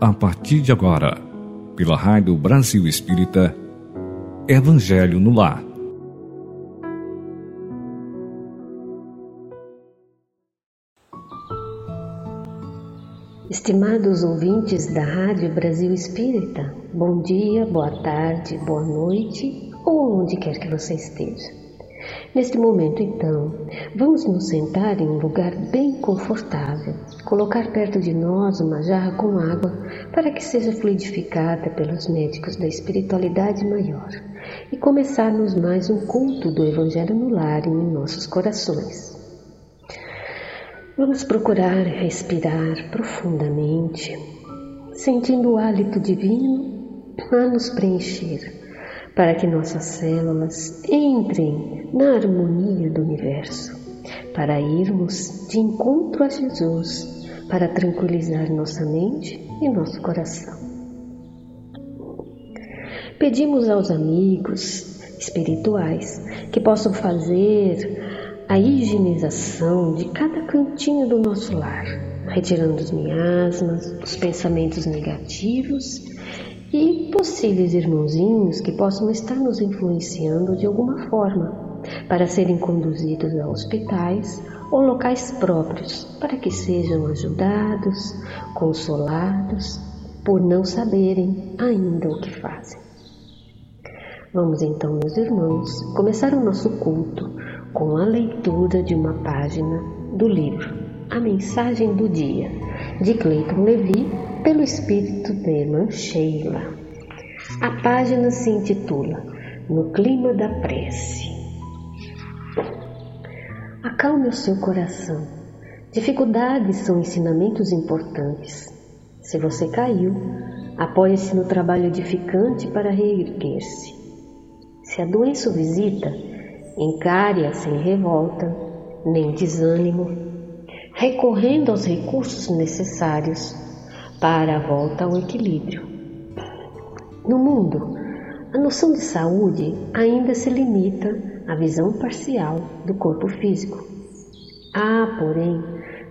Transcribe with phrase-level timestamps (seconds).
[0.00, 1.20] a partir de agora,
[1.76, 3.54] pela Rádio Brasil Espírita,
[4.48, 5.62] Evangelho no Lar.
[13.50, 20.58] Estimados ouvintes da Rádio Brasil Espírita, bom dia, boa tarde, boa noite ou onde quer
[20.58, 21.59] que você esteja.
[22.32, 23.52] Neste momento, então,
[23.96, 26.94] vamos nos sentar em um lugar bem confortável,
[27.24, 29.72] colocar perto de nós uma jarra com água
[30.12, 34.10] para que seja fluidificada pelos médicos da espiritualidade maior
[34.70, 39.18] e começarmos mais um culto do Evangelho no lar em nossos corações.
[40.96, 44.16] Vamos procurar respirar profundamente,
[44.92, 48.59] sentindo o hálito divino a nos preencher
[49.14, 53.76] para que nossas células entrem na harmonia do universo,
[54.34, 60.58] para irmos de encontro a Jesus, para tranquilizar nossa mente e nosso coração.
[63.18, 71.84] Pedimos aos amigos espirituais que possam fazer a higienização de cada cantinho do nosso lar,
[72.28, 76.00] retirando os miasmas, os pensamentos negativos
[76.72, 83.48] e possíveis irmãozinhos que possam estar nos influenciando de alguma forma para serem conduzidos a
[83.48, 88.14] hospitais ou locais próprios para que sejam ajudados,
[88.54, 89.80] consolados
[90.24, 92.78] por não saberem ainda o que fazem.
[94.32, 97.30] Vamos então, meus irmãos, começar o nosso culto
[97.72, 99.82] com a leitura de uma página
[100.12, 100.72] do livro
[101.10, 102.48] A Mensagem do Dia,
[103.02, 106.74] de Cleiton Levi pelo espírito de Sheila.
[107.60, 109.22] A página se intitula
[109.68, 111.28] No Clima da Prece.
[113.82, 115.26] Acalme o seu coração.
[115.92, 118.66] Dificuldades são ensinamentos importantes.
[119.20, 120.14] Se você caiu,
[120.78, 123.94] apoie-se no trabalho edificante para reerguer-se.
[124.84, 126.10] Se a doença o visita,
[126.78, 128.54] encare-a sem revolta,
[129.04, 130.08] nem desânimo,
[130.94, 133.69] recorrendo aos recursos necessários
[134.20, 135.88] para a volta ao equilíbrio.
[137.26, 137.96] No mundo,
[138.52, 141.16] a noção de saúde ainda se limita
[141.46, 143.82] à visão parcial do corpo físico.
[144.74, 145.62] Há, porém,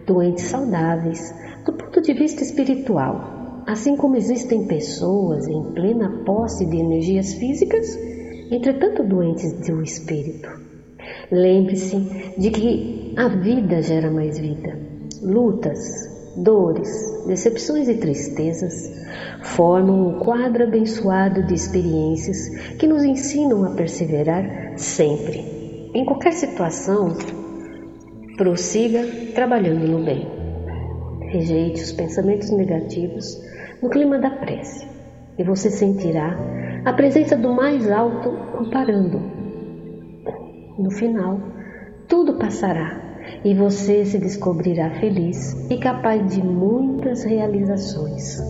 [0.08, 1.34] doentes saudáveis
[1.66, 7.96] do ponto de vista espiritual, assim como existem pessoas em plena posse de energias físicas,
[8.52, 10.50] entretanto doentes do espírito.
[11.32, 11.96] Lembre-se
[12.38, 14.80] de que a vida gera mais vida.
[15.22, 18.90] Lutas, dores, decepções e tristezas
[19.42, 25.90] formam um quadro abençoado de experiências que nos ensinam a perseverar sempre.
[25.94, 27.16] Em qualquer situação,
[28.38, 30.28] prossiga trabalhando no bem.
[31.32, 33.40] Rejeite os pensamentos negativos
[33.82, 34.88] no clima da prece
[35.38, 36.38] e você sentirá
[36.86, 38.30] a presença do mais alto
[38.60, 39.20] amparando.
[40.78, 41.40] No final,
[42.08, 43.09] tudo passará
[43.44, 48.38] e você se descobrirá feliz e capaz de muitas realizações.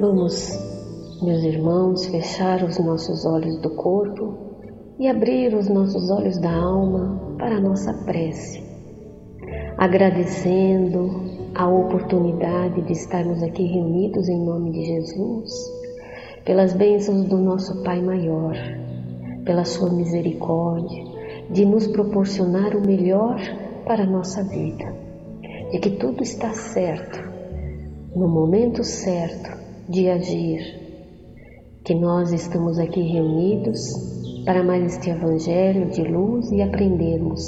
[0.00, 0.58] Vamos,
[1.22, 4.38] meus irmãos, fechar os nossos olhos do corpo
[4.98, 8.62] e abrir os nossos olhos da alma para a nossa prece,
[9.76, 15.52] agradecendo a oportunidade de estarmos aqui reunidos em nome de Jesus,
[16.44, 18.54] pelas bênçãos do nosso Pai Maior
[19.44, 21.04] pela sua misericórdia,
[21.50, 23.38] de nos proporcionar o melhor
[23.86, 24.94] para a nossa vida,
[25.70, 27.18] de que tudo está certo,
[28.14, 29.50] no momento certo
[29.88, 30.60] de agir,
[31.84, 37.42] que nós estamos aqui reunidos para mais este Evangelho de luz e aprendermos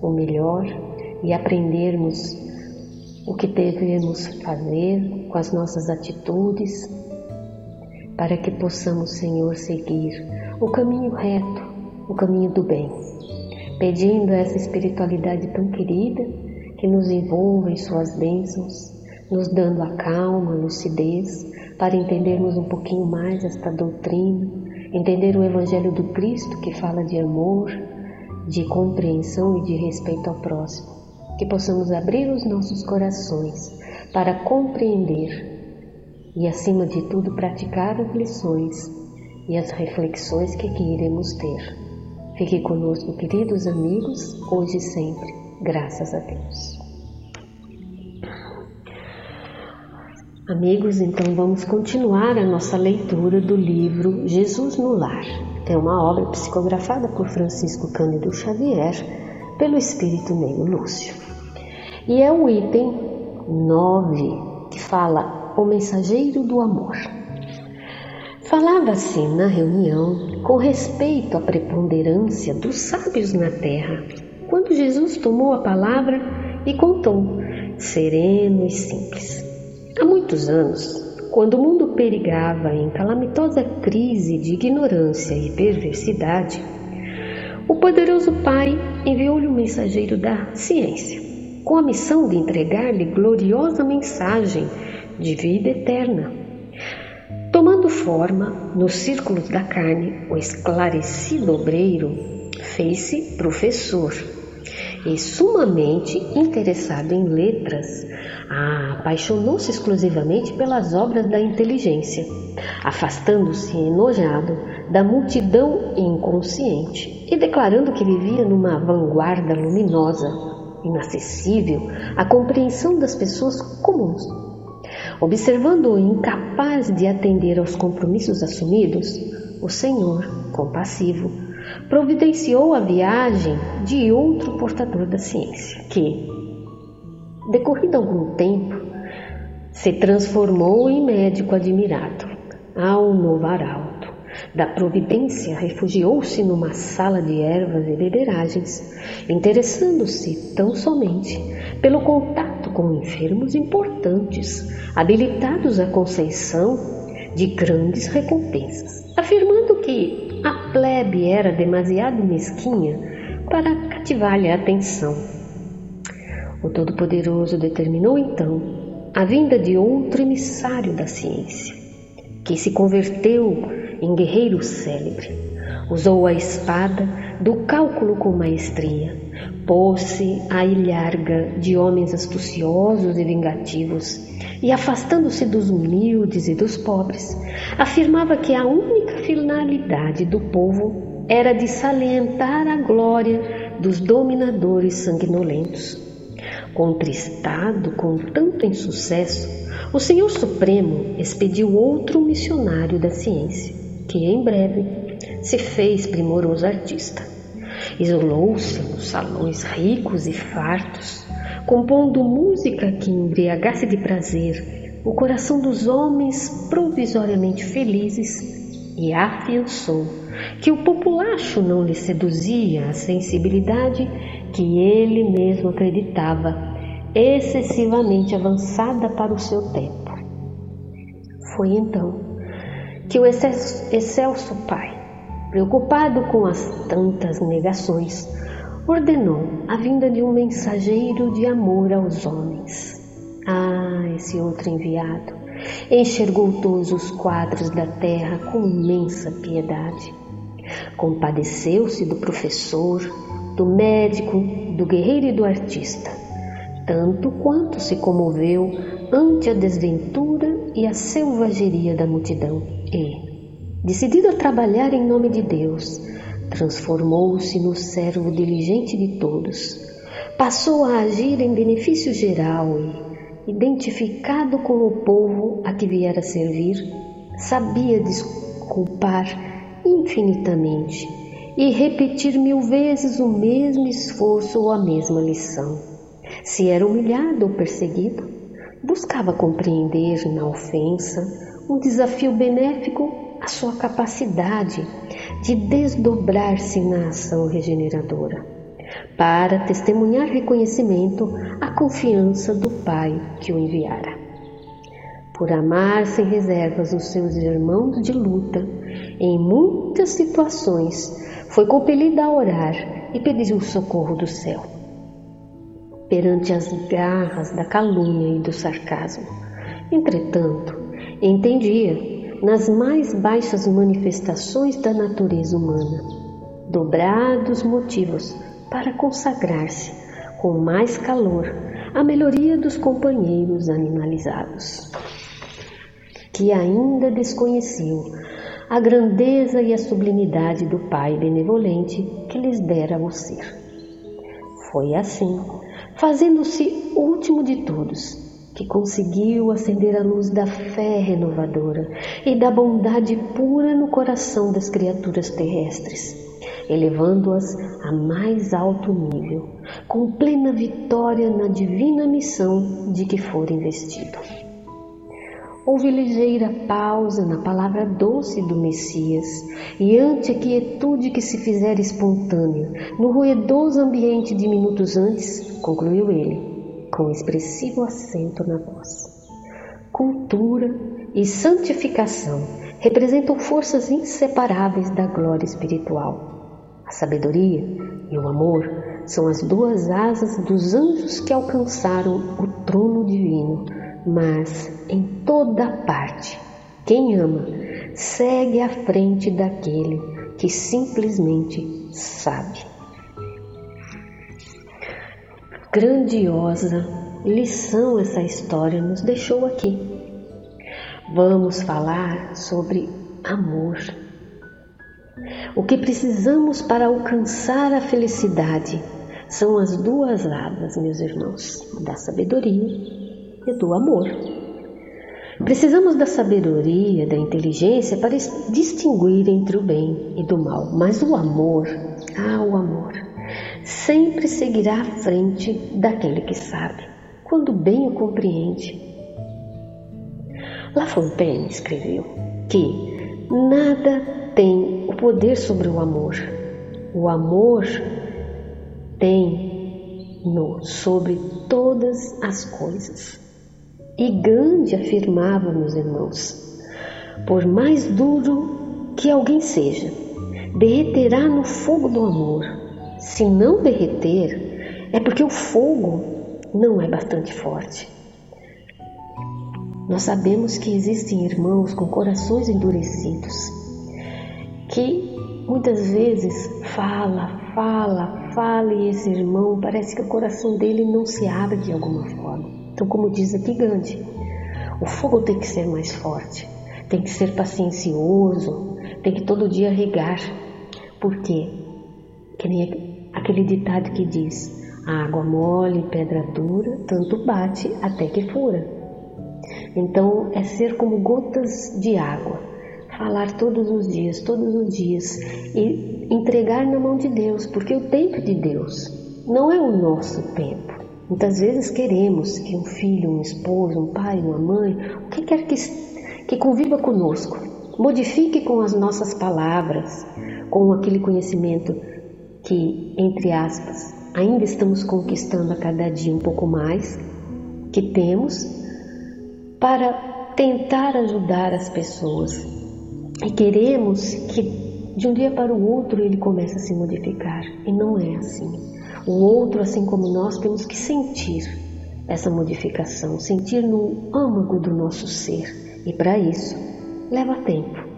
[0.00, 0.64] o melhor
[1.22, 2.36] e aprendermos
[3.26, 6.88] o que devemos fazer com as nossas atitudes,
[8.16, 11.62] para que possamos, Senhor, seguir o caminho reto,
[12.06, 12.90] o caminho do bem,
[13.78, 16.22] pedindo essa espiritualidade tão querida
[16.76, 18.92] que nos envolva em suas bênçãos,
[19.30, 24.46] nos dando a calma, a lucidez, para entendermos um pouquinho mais esta doutrina,
[24.92, 27.70] entender o Evangelho do Cristo que fala de amor,
[28.46, 30.88] de compreensão e de respeito ao próximo.
[31.38, 33.78] Que possamos abrir os nossos corações
[34.12, 38.99] para compreender e, acima de tudo, praticar as lições
[39.50, 41.76] e as reflexões que aqui iremos ter.
[42.38, 46.78] Fique conosco, queridos amigos, hoje e sempre, graças a Deus.
[50.48, 55.24] Amigos, então vamos continuar a nossa leitura do livro Jesus no Lar.
[55.66, 58.94] É uma obra psicografada por Francisco Cândido Xavier,
[59.58, 61.12] pelo espírito Meio Lúcio.
[62.06, 63.00] E é o item
[63.48, 67.19] 9 que fala o mensageiro do amor.
[68.50, 74.02] Falava-se na reunião com respeito à preponderância dos sábios na terra,
[74.48, 76.20] quando Jesus tomou a palavra
[76.66, 77.38] e contou,
[77.78, 79.44] sereno e simples.
[79.96, 80.82] Há muitos anos,
[81.30, 86.60] quando o mundo perigava em calamitosa crise de ignorância e perversidade,
[87.68, 88.76] o poderoso Pai
[89.06, 91.20] enviou-lhe um mensageiro da ciência,
[91.62, 94.66] com a missão de entregar-lhe gloriosa mensagem
[95.20, 96.39] de vida eterna.
[97.52, 104.12] Tomando forma nos círculos da carne, o esclarecido obreiro fez-se professor
[105.04, 108.06] e sumamente interessado em letras,
[108.92, 112.24] apaixonou-se exclusivamente pelas obras da inteligência,
[112.84, 114.56] afastando-se enojado
[114.92, 120.28] da multidão inconsciente e declarando que vivia numa vanguarda luminosa,
[120.84, 121.80] inacessível
[122.16, 124.49] à compreensão das pessoas comuns.
[125.20, 129.18] Observando-o incapaz de atender aos compromissos assumidos,
[129.60, 131.30] o Senhor, compassivo,
[131.88, 136.26] providenciou a viagem de outro portador da ciência, que,
[137.50, 138.74] decorrido algum tempo,
[139.72, 142.26] se transformou em médico admirado.
[142.74, 143.12] Ao
[143.44, 143.89] arauto
[144.54, 148.92] da providência, refugiou-se numa sala de ervas e beberagens,
[149.28, 151.38] interessando-se tão somente
[151.80, 156.78] pelo contato com enfermos importantes, habilitados à conceição
[157.34, 162.98] de grandes recompensas, afirmando que a plebe era demasiado mesquinha
[163.48, 165.14] para cativar-lhe a atenção.
[166.62, 171.74] O Todo-Poderoso determinou então a vinda de outro emissário da ciência,
[172.44, 175.38] que se converteu em guerreiro célebre.
[175.90, 177.08] Usou a espada
[177.40, 179.16] do cálculo com maestria,
[179.66, 184.20] pôs-se à ilharga de homens astuciosos e vingativos
[184.62, 187.36] e afastando-se dos humildes e dos pobres,
[187.78, 195.98] afirmava que a única finalidade do povo era de salientar a glória dos dominadores sanguinolentos.
[196.74, 199.48] Contristado com tanto insucesso,
[199.92, 203.74] o Senhor Supremo expediu outro missionário da ciência,
[204.10, 207.22] que em breve se fez primoroso artista.
[207.98, 211.24] Isolou-se nos salões ricos e fartos,
[211.66, 218.60] compondo música que embriagasse de prazer o coração dos homens provisoriamente felizes,
[218.98, 220.04] e afiançou
[220.60, 224.06] que o populacho não lhe seduzia a sensibilidade
[224.52, 226.54] que ele mesmo acreditava
[227.14, 230.12] excessivamente avançada para o seu tempo.
[231.56, 232.29] Foi então
[233.10, 234.96] que o excelso pai,
[235.50, 238.28] preocupado com as tantas negações,
[238.86, 243.00] ordenou a vinda de um mensageiro de amor aos homens.
[243.48, 245.34] Ah, esse outro enviado
[245.90, 250.14] enxergou todos os quadros da terra com imensa piedade.
[250.96, 253.00] Compadeceu-se do professor,
[253.56, 254.40] do médico,
[254.76, 256.12] do guerreiro e do artista,
[256.86, 258.70] tanto quanto se comoveu
[259.12, 265.42] ante a desventura e a selvageria da multidão e, decidido a trabalhar em nome de
[265.42, 266.00] Deus,
[266.50, 269.78] transformou-se no servo diligente de todos.
[270.36, 272.78] Passou a agir em benefício geral
[273.46, 276.76] e, identificado com o povo a que viera servir,
[277.38, 279.26] sabia desculpar
[279.84, 281.08] infinitamente
[281.56, 285.78] e repetir mil vezes o mesmo esforço ou a mesma lição.
[286.44, 288.28] Se era humilhado ou perseguido,
[288.82, 294.84] buscava compreender na ofensa um desafio benéfico a sua capacidade
[295.44, 298.44] de desdobrar-se na ação regeneradora,
[299.16, 304.18] para testemunhar reconhecimento à confiança do Pai que o enviara.
[305.32, 308.66] Por amar sem reservas os seus irmãos de luta,
[309.20, 314.64] em muitas situações foi compelida a orar e pedir o socorro do céu.
[316.08, 319.24] Perante as garras da calúnia e do sarcasmo,
[319.92, 320.79] entretanto,
[321.22, 326.02] entendia nas mais baixas manifestações da natureza humana,
[326.70, 328.34] dobrados motivos
[328.70, 329.92] para consagrar-se
[330.40, 331.44] com mais calor
[331.94, 334.90] à melhoria dos companheiros animalizados,
[336.32, 338.02] que ainda desconheciam
[338.70, 343.44] a grandeza e a sublimidade do Pai benevolente que lhes dera o ser.
[344.72, 345.38] Foi assim,
[345.96, 348.29] fazendo-se último de todos,
[348.60, 351.88] que conseguiu acender a luz da fé renovadora
[352.26, 356.14] e da bondade pura no coração das criaturas terrestres,
[356.68, 359.48] elevando-as a mais alto nível,
[359.88, 364.18] com plena vitória na divina missão de que for investido.
[365.64, 369.26] Houve ligeira pausa na palavra doce do Messias,
[369.78, 376.10] e ante a quietude que se fizera espontânea, no ruidoso ambiente de minutos antes, concluiu
[376.10, 376.49] ele,
[376.90, 379.18] com expressivo acento na voz.
[379.92, 380.74] Cultura
[381.14, 382.40] e santificação
[382.78, 386.82] representam forças inseparáveis da glória espiritual.
[386.86, 387.60] A sabedoria
[388.10, 388.68] e o amor
[389.06, 393.64] são as duas asas dos anjos que alcançaram o trono divino
[394.06, 396.38] mas em toda parte,
[396.86, 397.46] quem ama
[397.94, 400.00] segue à frente daquele
[400.38, 402.69] que simplesmente sabe.
[405.72, 406.84] Grandiosa
[407.24, 409.78] lição essa história nos deixou aqui.
[411.14, 412.88] Vamos falar sobre
[413.22, 413.78] amor.
[415.54, 418.82] O que precisamos para alcançar a felicidade
[419.28, 422.66] são as duas asas, meus irmãos, da sabedoria
[423.46, 424.08] e do amor.
[425.44, 428.16] Precisamos da sabedoria, da inteligência para
[428.50, 431.68] distinguir entre o bem e do mal, mas o amor,
[432.18, 432.92] ah, o amor,
[433.64, 436.84] sempre seguirá à frente daquele que sabe,
[437.24, 438.80] quando bem o compreende.
[440.74, 442.04] La Fontaine escreveu
[442.48, 444.00] que nada
[444.34, 446.14] tem o poder sobre o amor.
[446.94, 447.64] O amor
[448.98, 453.18] tem no sobre todas as coisas.
[453.98, 456.60] E Gandhi afirmava, meus irmãos,
[457.26, 459.90] por mais duro que alguém seja,
[460.56, 462.59] derreterá no fogo do amor.
[463.00, 466.04] Se não derreter, é porque o fogo
[466.52, 467.88] não é bastante forte.
[469.88, 473.34] Nós sabemos que existem irmãos com corações endurecidos,
[474.68, 475.16] que
[475.48, 481.26] muitas vezes fala, fala, fala e esse irmão parece que o coração dele não se
[481.26, 482.48] abre de alguma forma.
[482.72, 484.06] Então, como diz aqui Gandhi,
[484.80, 486.46] o fogo tem que ser mais forte,
[486.88, 490.20] tem que ser paciencioso, tem que todo dia regar.
[491.00, 491.48] Por quê?
[492.38, 498.66] Que nem aquele ditado que diz: água mole, pedra dura, tanto bate até que fura.
[499.76, 502.40] Então, é ser como gotas de água,
[502.98, 505.18] falar todos os dias, todos os dias
[505.54, 510.34] e entregar na mão de Deus, porque o tempo de Deus não é o nosso
[510.34, 510.80] tempo.
[511.08, 514.76] Muitas vezes queremos que um filho, um esposo, um pai, uma mãe,
[515.06, 515.54] o que quer que,
[516.26, 517.36] que conviva conosco,
[517.78, 520.06] modifique com as nossas palavras,
[520.50, 521.74] com aquele conhecimento
[522.42, 526.98] que, entre aspas, ainda estamos conquistando a cada dia um pouco mais,
[527.72, 528.44] que temos,
[529.58, 529.92] para
[530.36, 532.32] tentar ajudar as pessoas.
[533.24, 537.42] E queremos que de um dia para o outro ele comece a se modificar.
[537.66, 538.50] E não é assim.
[539.06, 541.48] O outro, assim como nós, temos que sentir
[542.08, 545.82] essa modificação, sentir no âmago do nosso ser.
[545.86, 546.56] E para isso,
[547.10, 547.89] leva tempo.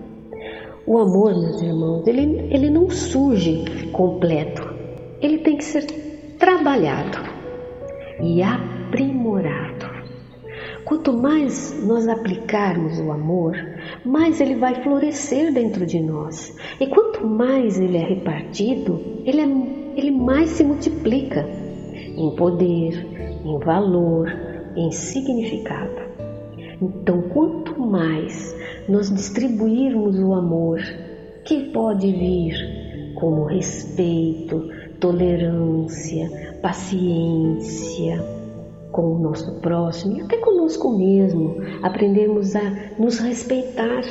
[0.87, 4.63] O amor, meus irmãos, ele, ele não surge completo.
[5.21, 5.87] Ele tem que ser
[6.39, 7.19] trabalhado
[8.21, 9.87] e aprimorado.
[10.85, 13.57] Quanto mais nós aplicarmos o amor,
[14.05, 16.57] mais ele vai florescer dentro de nós.
[16.81, 19.47] E quanto mais ele é repartido, ele é
[19.97, 21.47] ele mais se multiplica
[22.17, 23.07] em poder,
[23.45, 24.33] em valor,
[24.77, 26.03] em significado.
[26.81, 28.57] Então, quanto mais
[28.89, 30.81] nós distribuirmos o amor,
[31.45, 32.55] que pode vir
[33.15, 34.69] como respeito,
[35.01, 36.31] tolerância,
[36.63, 38.23] paciência
[38.91, 42.63] com o nosso próximo e até conosco mesmo, aprendermos a
[42.99, 44.03] nos respeitar,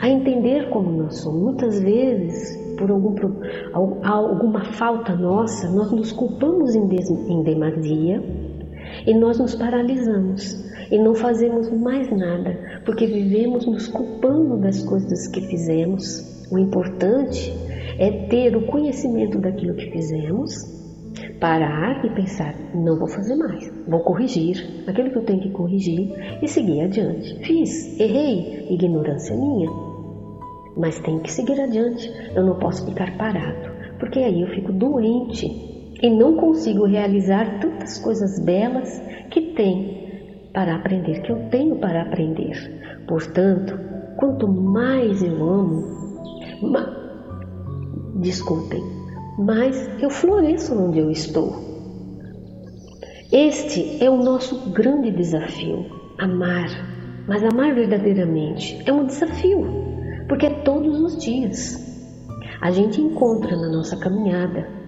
[0.00, 1.42] a entender como nós somos.
[1.42, 3.14] Muitas vezes por algum,
[4.02, 6.88] alguma falta nossa, nós nos culpamos em,
[7.28, 8.22] em demasia
[9.06, 15.26] e nós nos paralisamos e não fazemos mais nada, porque vivemos nos culpando das coisas
[15.28, 16.46] que fizemos.
[16.50, 17.52] O importante
[17.98, 20.52] é ter o conhecimento daquilo que fizemos,
[21.40, 26.12] parar e pensar: não vou fazer mais, vou corrigir aquilo que eu tenho que corrigir
[26.42, 27.38] e seguir adiante.
[27.44, 29.92] Fiz, errei, ignorância minha
[30.76, 32.10] mas tenho que seguir adiante.
[32.34, 35.46] Eu não posso ficar parado, porque aí eu fico doente
[36.02, 40.01] e não consigo realizar tantas coisas belas que tem
[40.52, 43.04] para aprender, que eu tenho para aprender.
[43.06, 43.78] Portanto,
[44.16, 45.82] quanto mais eu amo,
[46.62, 46.86] ma...
[48.20, 48.82] desculpem,
[49.38, 51.54] mais eu floresço onde eu estou.
[53.32, 55.86] Este é o nosso grande desafio:
[56.18, 56.68] amar.
[57.26, 59.64] Mas amar verdadeiramente é um desafio,
[60.28, 61.80] porque é todos os dias.
[62.60, 64.81] A gente encontra na nossa caminhada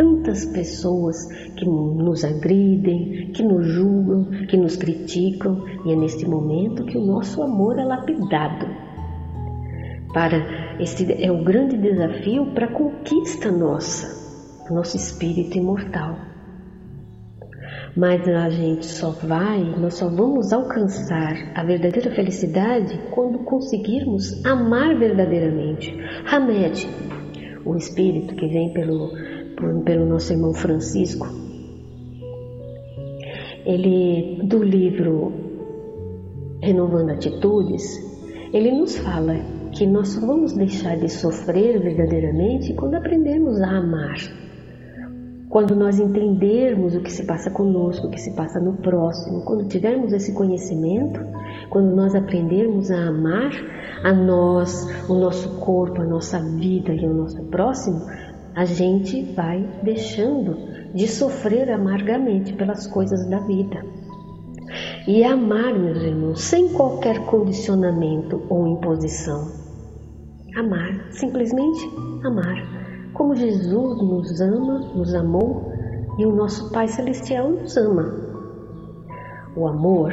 [0.00, 1.26] tantas pessoas
[1.58, 7.04] que nos agridem, que nos julgam, que nos criticam, e é neste momento que o
[7.04, 8.66] nosso amor é lapidado.
[10.14, 16.16] Para este é o grande desafio para a conquista nossa, nosso espírito imortal.
[17.94, 24.96] Mas a gente só vai, nós só vamos alcançar a verdadeira felicidade quando conseguirmos amar
[24.96, 25.94] verdadeiramente.
[26.24, 26.88] Hamed,
[27.66, 29.10] o espírito que vem pelo
[29.84, 31.26] pelo nosso irmão Francisco,
[33.64, 35.32] ele do livro
[36.62, 37.82] Renovando Atitudes,
[38.52, 39.36] ele nos fala
[39.72, 44.16] que nós só vamos deixar de sofrer verdadeiramente quando aprendermos a amar.
[45.48, 49.66] Quando nós entendermos o que se passa conosco, o que se passa no próximo, quando
[49.66, 51.20] tivermos esse conhecimento,
[51.68, 53.50] quando nós aprendermos a amar
[54.04, 58.00] a nós, o nosso corpo, a nossa vida e o nosso próximo,
[58.54, 60.56] a gente vai deixando
[60.94, 63.84] de sofrer amargamente pelas coisas da vida.
[65.06, 69.48] E amar, meus irmãos, sem qualquer condicionamento ou imposição.
[70.56, 71.80] Amar, simplesmente
[72.24, 75.72] amar, como Jesus nos ama, nos amou
[76.18, 78.14] e o nosso Pai Celestial nos ama.
[79.56, 80.12] O amor,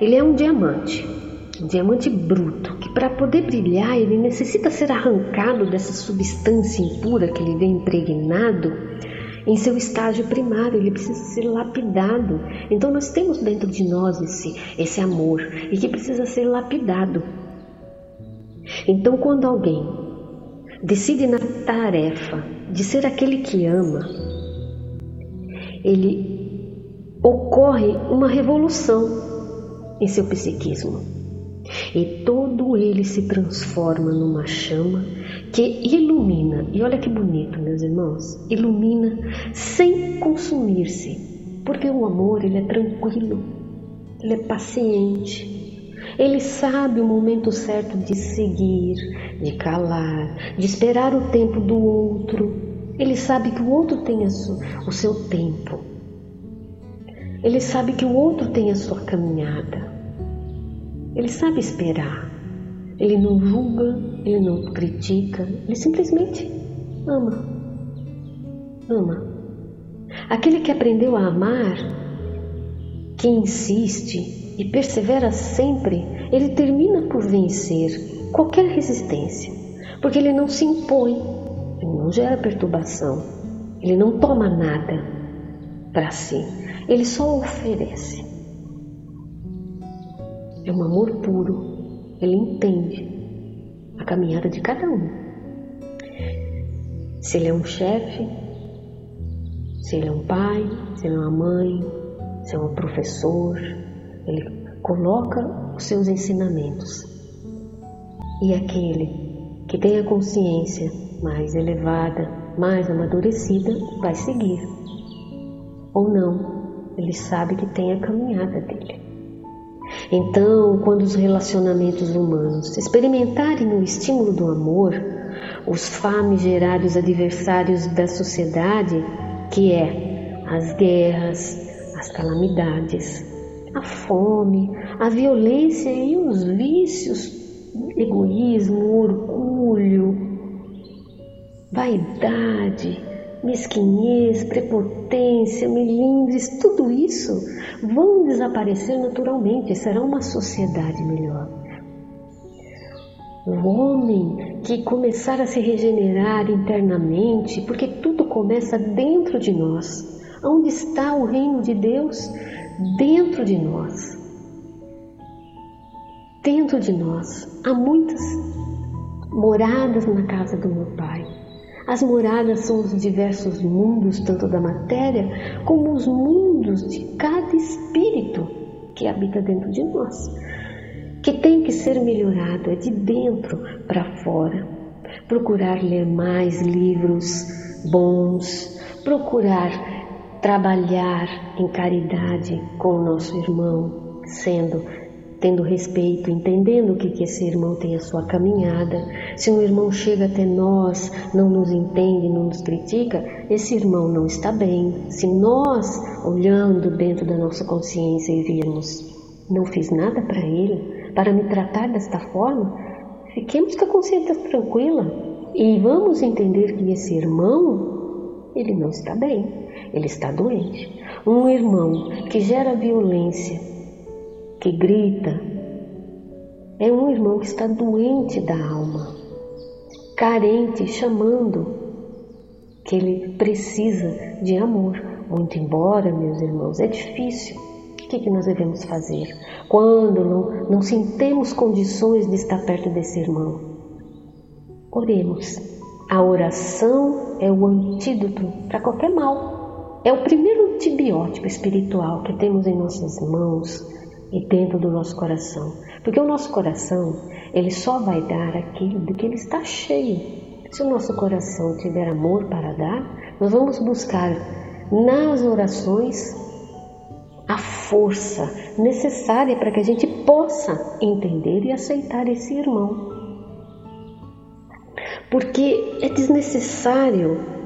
[0.00, 1.22] ele é um diamante
[1.60, 7.56] um diamante bruto, para poder brilhar ele necessita ser arrancado dessa substância impura que ele
[7.56, 8.72] vem impregnado
[9.46, 12.40] em seu estágio primário, ele precisa ser lapidado.
[12.70, 17.22] Então nós temos dentro de nós esse, esse amor e que precisa ser lapidado.
[18.86, 19.84] Então quando alguém
[20.82, 24.08] decide na tarefa de ser aquele que ama,
[25.84, 26.32] ele
[27.22, 31.00] ocorre uma revolução em seu psiquismo
[31.94, 32.41] e todo
[32.76, 35.04] ele se transforma numa chama
[35.52, 36.66] que ilumina.
[36.72, 39.18] E olha que bonito, meus irmãos, ilumina
[39.52, 43.42] sem consumir-se, porque o amor ele é tranquilo,
[44.22, 45.52] ele é paciente.
[46.18, 48.96] Ele sabe o momento certo de seguir,
[49.40, 52.52] de calar, de esperar o tempo do outro.
[52.98, 55.80] Ele sabe que o outro tem o seu tempo.
[57.42, 59.90] Ele sabe que o outro tem a sua caminhada.
[61.14, 62.31] Ele sabe esperar.
[63.02, 66.48] Ele não julga, ele não critica, ele simplesmente
[67.04, 67.44] ama.
[68.88, 69.26] Ama.
[70.30, 71.74] Aquele que aprendeu a amar,
[73.18, 79.52] que insiste e persevera sempre, ele termina por vencer qualquer resistência,
[80.00, 81.14] porque ele não se impõe,
[81.80, 83.20] ele não gera perturbação,
[83.80, 85.04] ele não toma nada
[85.92, 86.40] para si,
[86.88, 88.24] ele só oferece.
[90.64, 91.71] É um amor puro.
[92.22, 93.08] Ele entende
[93.98, 95.10] a caminhada de cada um.
[97.20, 98.28] Se ele é um chefe,
[99.82, 100.62] se ele é um pai,
[100.94, 101.80] se ele é uma mãe,
[102.44, 107.02] se é um professor, ele coloca os seus ensinamentos.
[108.40, 114.60] E aquele que tem a consciência mais elevada, mais amadurecida, vai seguir.
[115.92, 119.01] Ou não, ele sabe que tem a caminhada dele.
[120.12, 124.92] Então, quando os relacionamentos humanos experimentarem o estímulo do amor,
[125.66, 129.02] os famigerados adversários da sociedade,
[129.50, 133.24] que é as guerras, as calamidades,
[133.74, 134.70] a fome,
[135.00, 137.32] a violência e os vícios,
[137.96, 140.14] egoísmo, orgulho,
[141.72, 143.02] vaidade,
[143.42, 147.32] mesquinhez, prepotência, melindres, tudo isso
[147.82, 151.48] vão desaparecer naturalmente, será uma sociedade melhor.
[153.44, 160.22] O homem que começar a se regenerar internamente, porque tudo começa dentro de nós.
[160.44, 162.30] Onde está o reino de Deus?
[162.96, 164.16] Dentro de nós.
[166.44, 167.60] Dentro de nós.
[167.64, 168.20] Há muitas
[169.30, 171.41] moradas na casa do meu Pai.
[171.86, 178.46] As moradas são os diversos mundos, tanto da matéria como os mundos de cada espírito
[178.94, 180.28] que habita dentro de nós,
[181.22, 184.66] que tem que ser melhorado, é de dentro para fora.
[185.28, 187.46] Procurar ler mais livros
[187.90, 189.70] bons, procurar
[190.40, 194.84] trabalhar em caridade com o nosso irmão, sendo
[195.42, 199.04] tendo respeito, entendendo que, que esse irmão tem a sua caminhada.
[199.36, 204.24] Se um irmão chega até nós, não nos entende, não nos critica, esse irmão não
[204.24, 204.94] está bem.
[205.10, 209.12] Se nós, olhando dentro da nossa consciência e virmos,
[209.50, 212.72] não fiz nada para ele, para me tratar desta forma,
[213.34, 219.44] fiquemos com a consciência tranquila e vamos entender que esse irmão, ele não está bem,
[219.92, 221.02] ele está doente.
[221.26, 223.71] Um irmão que gera violência,
[224.62, 225.40] que grita,
[226.78, 229.08] é um irmão que está doente da alma,
[230.16, 231.66] carente, chamando
[232.84, 235.02] que ele precisa de amor.
[235.28, 237.56] Muito embora, meus irmãos, é difícil.
[237.56, 239.26] O que, que nós devemos fazer
[239.68, 243.58] quando não, não sentemos condições de estar perto desse irmão?
[244.92, 245.58] Oremos.
[246.08, 250.00] A oração é o antídoto para qualquer mal.
[250.04, 254.01] É o primeiro antibiótico espiritual que temos em nossas mãos
[254.32, 255.74] e dentro do nosso coração.
[256.02, 260.20] Porque o nosso coração, ele só vai dar aquilo do que ele está cheio.
[260.70, 264.34] Se o nosso coração tiver amor para dar, nós vamos buscar
[264.90, 266.34] nas orações
[267.46, 273.12] a força necessária para que a gente possa entender e aceitar esse irmão.
[275.30, 277.61] Porque é desnecessário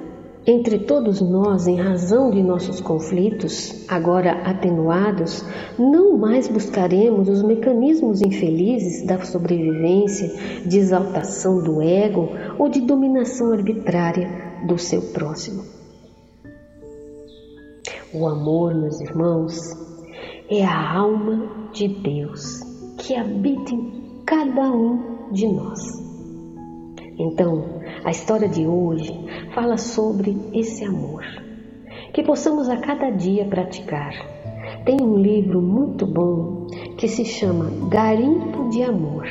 [0.47, 5.45] entre todos nós, em razão de nossos conflitos, agora atenuados,
[5.77, 10.29] não mais buscaremos os mecanismos infelizes da sobrevivência,
[10.65, 12.29] de exaltação do ego
[12.59, 14.31] ou de dominação arbitrária
[14.69, 15.65] do seu próximo.
[18.15, 19.59] O amor, meus irmãos,
[20.49, 22.61] é a alma de Deus
[22.99, 25.81] que habita em cada um de nós.
[27.19, 27.65] Então,
[28.05, 29.13] a história de hoje
[29.57, 31.25] fala sobre esse amor,
[32.13, 34.13] que possamos a cada dia praticar.
[34.85, 36.67] Tem um livro muito bom
[36.99, 39.27] que se chama Garimpo de Amor.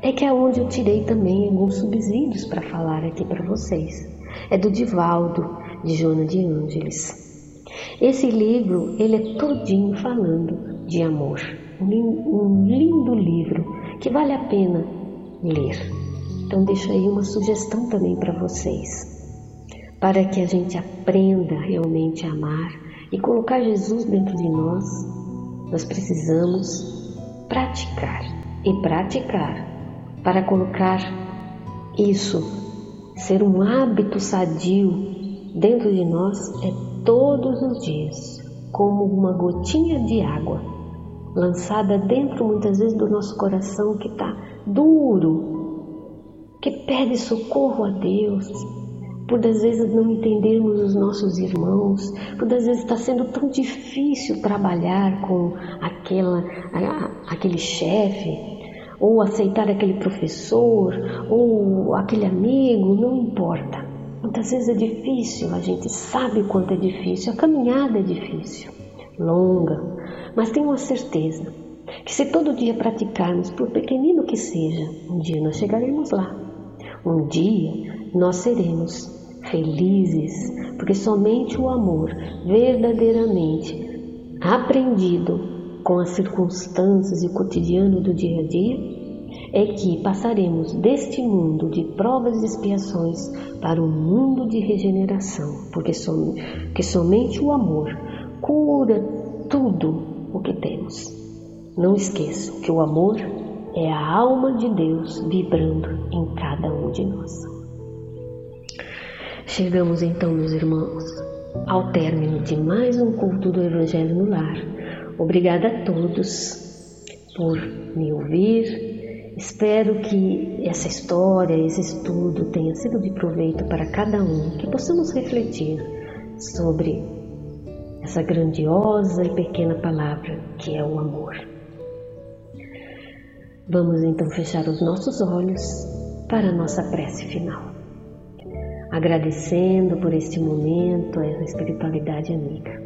[0.00, 4.08] É que é onde eu tirei também alguns subsídios para falar aqui para vocês.
[4.52, 7.66] É do Divaldo, de Jona de Ângeles.
[8.00, 11.40] Esse livro, ele é todinho falando de amor.
[11.80, 13.64] Um lindo livro
[14.00, 14.86] que vale a pena
[15.42, 15.76] ler.
[16.46, 19.15] Então, deixo aí uma sugestão também para vocês,
[20.06, 22.70] para que a gente aprenda realmente a amar
[23.10, 24.84] e colocar Jesus dentro de nós.
[25.68, 26.64] Nós precisamos
[27.48, 28.22] praticar
[28.64, 29.66] e praticar
[30.22, 31.00] para colocar
[31.98, 32.40] isso,
[33.16, 34.92] ser um hábito sadio
[35.56, 36.72] dentro de nós é
[37.04, 40.62] todos os dias, como uma gotinha de água
[41.34, 48.46] lançada dentro muitas vezes do nosso coração que está duro, que pede socorro a Deus,
[49.28, 54.40] por às vezes não entendermos os nossos irmãos, por às vezes está sendo tão difícil
[54.40, 56.44] trabalhar com aquela,
[57.28, 58.56] aquele chefe,
[58.98, 60.94] ou aceitar aquele professor,
[61.28, 63.84] ou aquele amigo, não importa.
[64.22, 68.72] Muitas vezes é difícil, a gente sabe o quanto é difícil, a caminhada é difícil,
[69.18, 69.82] longa,
[70.34, 71.52] mas tenho uma certeza
[72.04, 76.34] que se todo dia praticarmos, por pequenino que seja, um dia nós chegaremos lá.
[77.04, 79.15] Um dia nós seremos
[79.50, 80.32] felizes,
[80.76, 82.10] porque somente o amor
[82.46, 83.86] verdadeiramente
[84.40, 88.96] aprendido com as circunstâncias e o cotidiano do dia a dia
[89.52, 93.28] é que passaremos deste mundo de provas e expiações
[93.60, 96.34] para um mundo de regeneração, porque som,
[96.74, 97.96] que somente o amor
[98.40, 99.00] cura
[99.48, 101.14] tudo o que temos.
[101.76, 103.16] Não esqueçam que o amor
[103.74, 107.55] é a alma de Deus vibrando em cada um de nós.
[109.46, 111.04] Chegamos então, meus irmãos,
[111.68, 114.56] ao término de mais um culto do Evangelho no Lar.
[115.18, 117.56] Obrigada a todos por
[117.96, 119.34] me ouvir.
[119.36, 125.14] Espero que essa história, esse estudo tenha sido de proveito para cada um, que possamos
[125.14, 125.78] refletir
[126.56, 127.04] sobre
[128.02, 131.36] essa grandiosa e pequena palavra que é o amor.
[133.68, 135.62] Vamos então fechar os nossos olhos
[136.28, 137.75] para a nossa prece final.
[138.90, 142.80] Agradecendo por este momento a espiritualidade amiga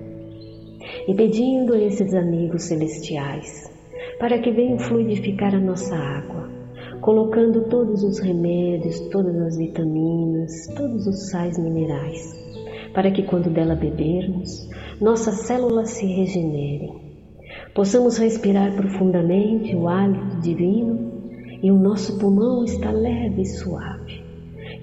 [1.07, 3.71] e pedindo a esses amigos celestiais
[4.19, 6.49] para que venham fluidificar a nossa água,
[7.01, 12.33] colocando todos os remédios, todas as vitaminas, todos os sais minerais,
[12.95, 14.69] para que quando dela bebermos,
[15.01, 17.11] nossas células se regenerem
[17.75, 21.11] possamos respirar profundamente o hálito divino
[21.63, 24.20] e o nosso pulmão está leve e suave.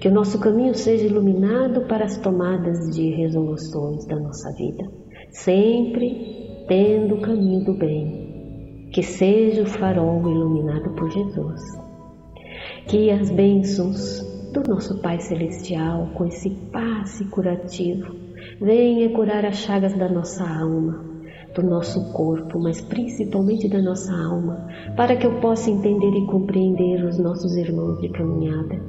[0.00, 4.84] Que o nosso caminho seja iluminado para as tomadas de resoluções da nossa vida,
[5.30, 8.90] sempre tendo o caminho do bem.
[8.92, 11.60] Que seja o farol iluminado por Jesus.
[12.86, 14.20] Que as bênçãos
[14.52, 18.14] do nosso Pai Celestial, com esse passe curativo,
[18.60, 21.04] venha curar as chagas da nossa alma,
[21.54, 27.04] do nosso corpo, mas principalmente da nossa alma, para que eu possa entender e compreender
[27.04, 28.80] os nossos irmãos de caminhada,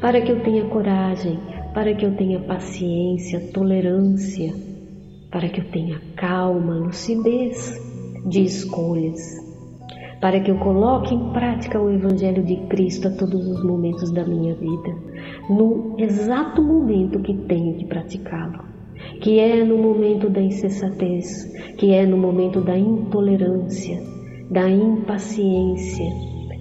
[0.00, 1.38] para que eu tenha coragem,
[1.72, 4.52] para que eu tenha paciência, tolerância,
[5.30, 7.80] para que eu tenha calma, lucidez
[8.26, 9.20] de escolhas,
[10.20, 14.24] para que eu coloque em prática o Evangelho de Cristo a todos os momentos da
[14.24, 14.96] minha vida,
[15.48, 18.67] no exato momento que tenho que praticá-lo,
[19.20, 21.44] que é no momento da insensatez,
[21.76, 24.00] que é no momento da intolerância,
[24.50, 26.06] da impaciência,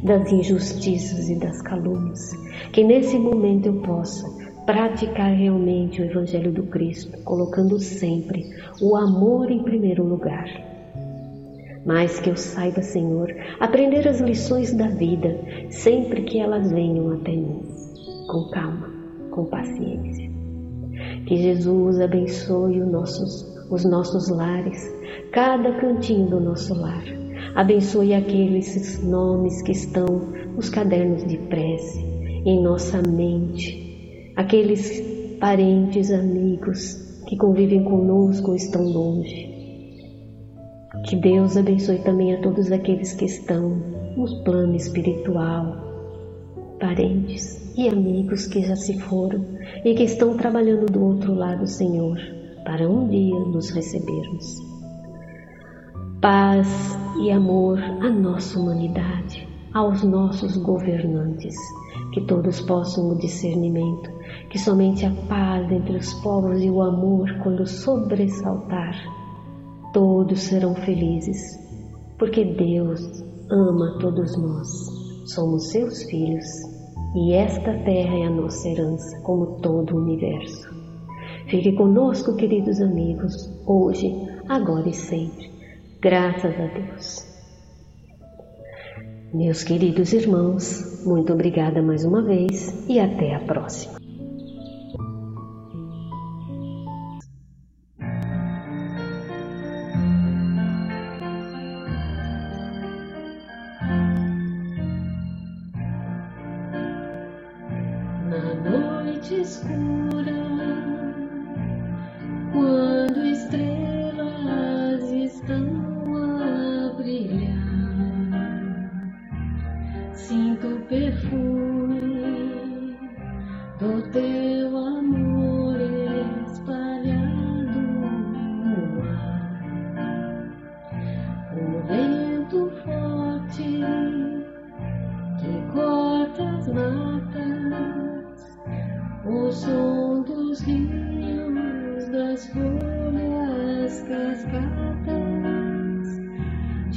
[0.03, 2.31] das injustiças e das calúnias,
[2.71, 4.25] que nesse momento eu possa
[4.65, 8.43] praticar realmente o Evangelho do Cristo, colocando sempre
[8.81, 10.45] o amor em primeiro lugar.
[11.85, 17.31] Mas que eu saiba, Senhor, aprender as lições da vida sempre que elas venham até
[17.31, 17.61] mim,
[18.27, 18.89] com calma,
[19.31, 20.26] com paciência.
[21.27, 24.81] Que Jesus abençoe os nossos, os nossos lares,
[25.33, 27.03] cada cantinho do nosso lar.
[27.53, 30.05] Abençoe aqueles nomes que estão
[30.55, 31.99] nos cadernos de prece,
[32.45, 35.01] em nossa mente, aqueles
[35.37, 36.95] parentes, amigos
[37.27, 39.53] que convivem conosco ou estão longe.
[41.09, 43.69] Que Deus abençoe também a todos aqueles que estão
[44.15, 45.75] no plano espiritual,
[46.79, 49.45] parentes e amigos que já se foram
[49.85, 52.17] e que estão trabalhando do outro lado, Senhor,
[52.65, 54.45] para um dia nos recebermos.
[56.19, 56.67] Paz
[57.21, 61.55] e amor à nossa humanidade, aos nossos governantes,
[62.13, 64.09] que todos possam o discernimento,
[64.49, 68.95] que somente a paz entre os povos e o amor, quando sobressaltar,
[69.93, 71.39] todos serão felizes,
[72.17, 74.67] porque Deus ama todos nós,
[75.27, 76.76] somos seus filhos
[77.15, 80.69] e esta terra é a nossa herança, como todo o universo.
[81.47, 84.13] Fique conosco, queridos amigos, hoje,
[84.49, 85.49] agora e sempre.
[86.01, 87.27] Graças a Deus.
[89.33, 94.06] Meus queridos irmãos, muito obrigada mais uma vez e até a próxima.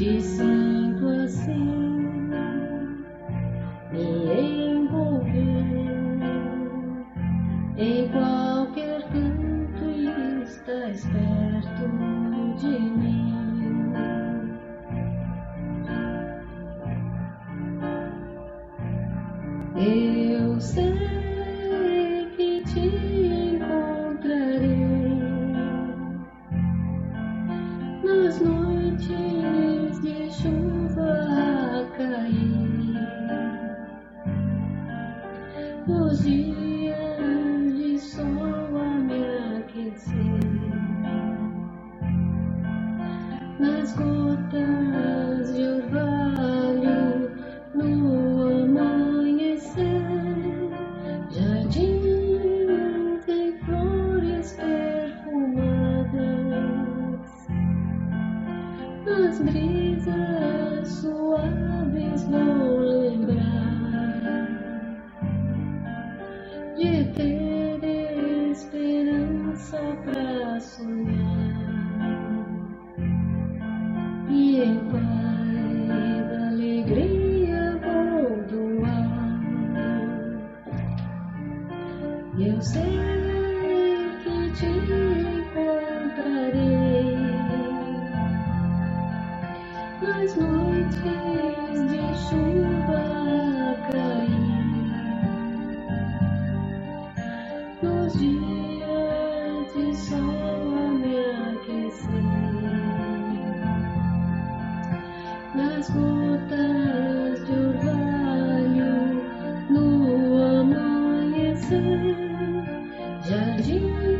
[0.01, 0.50] disse
[59.43, 62.60] brisas suaves vão
[113.61, 114.20] You.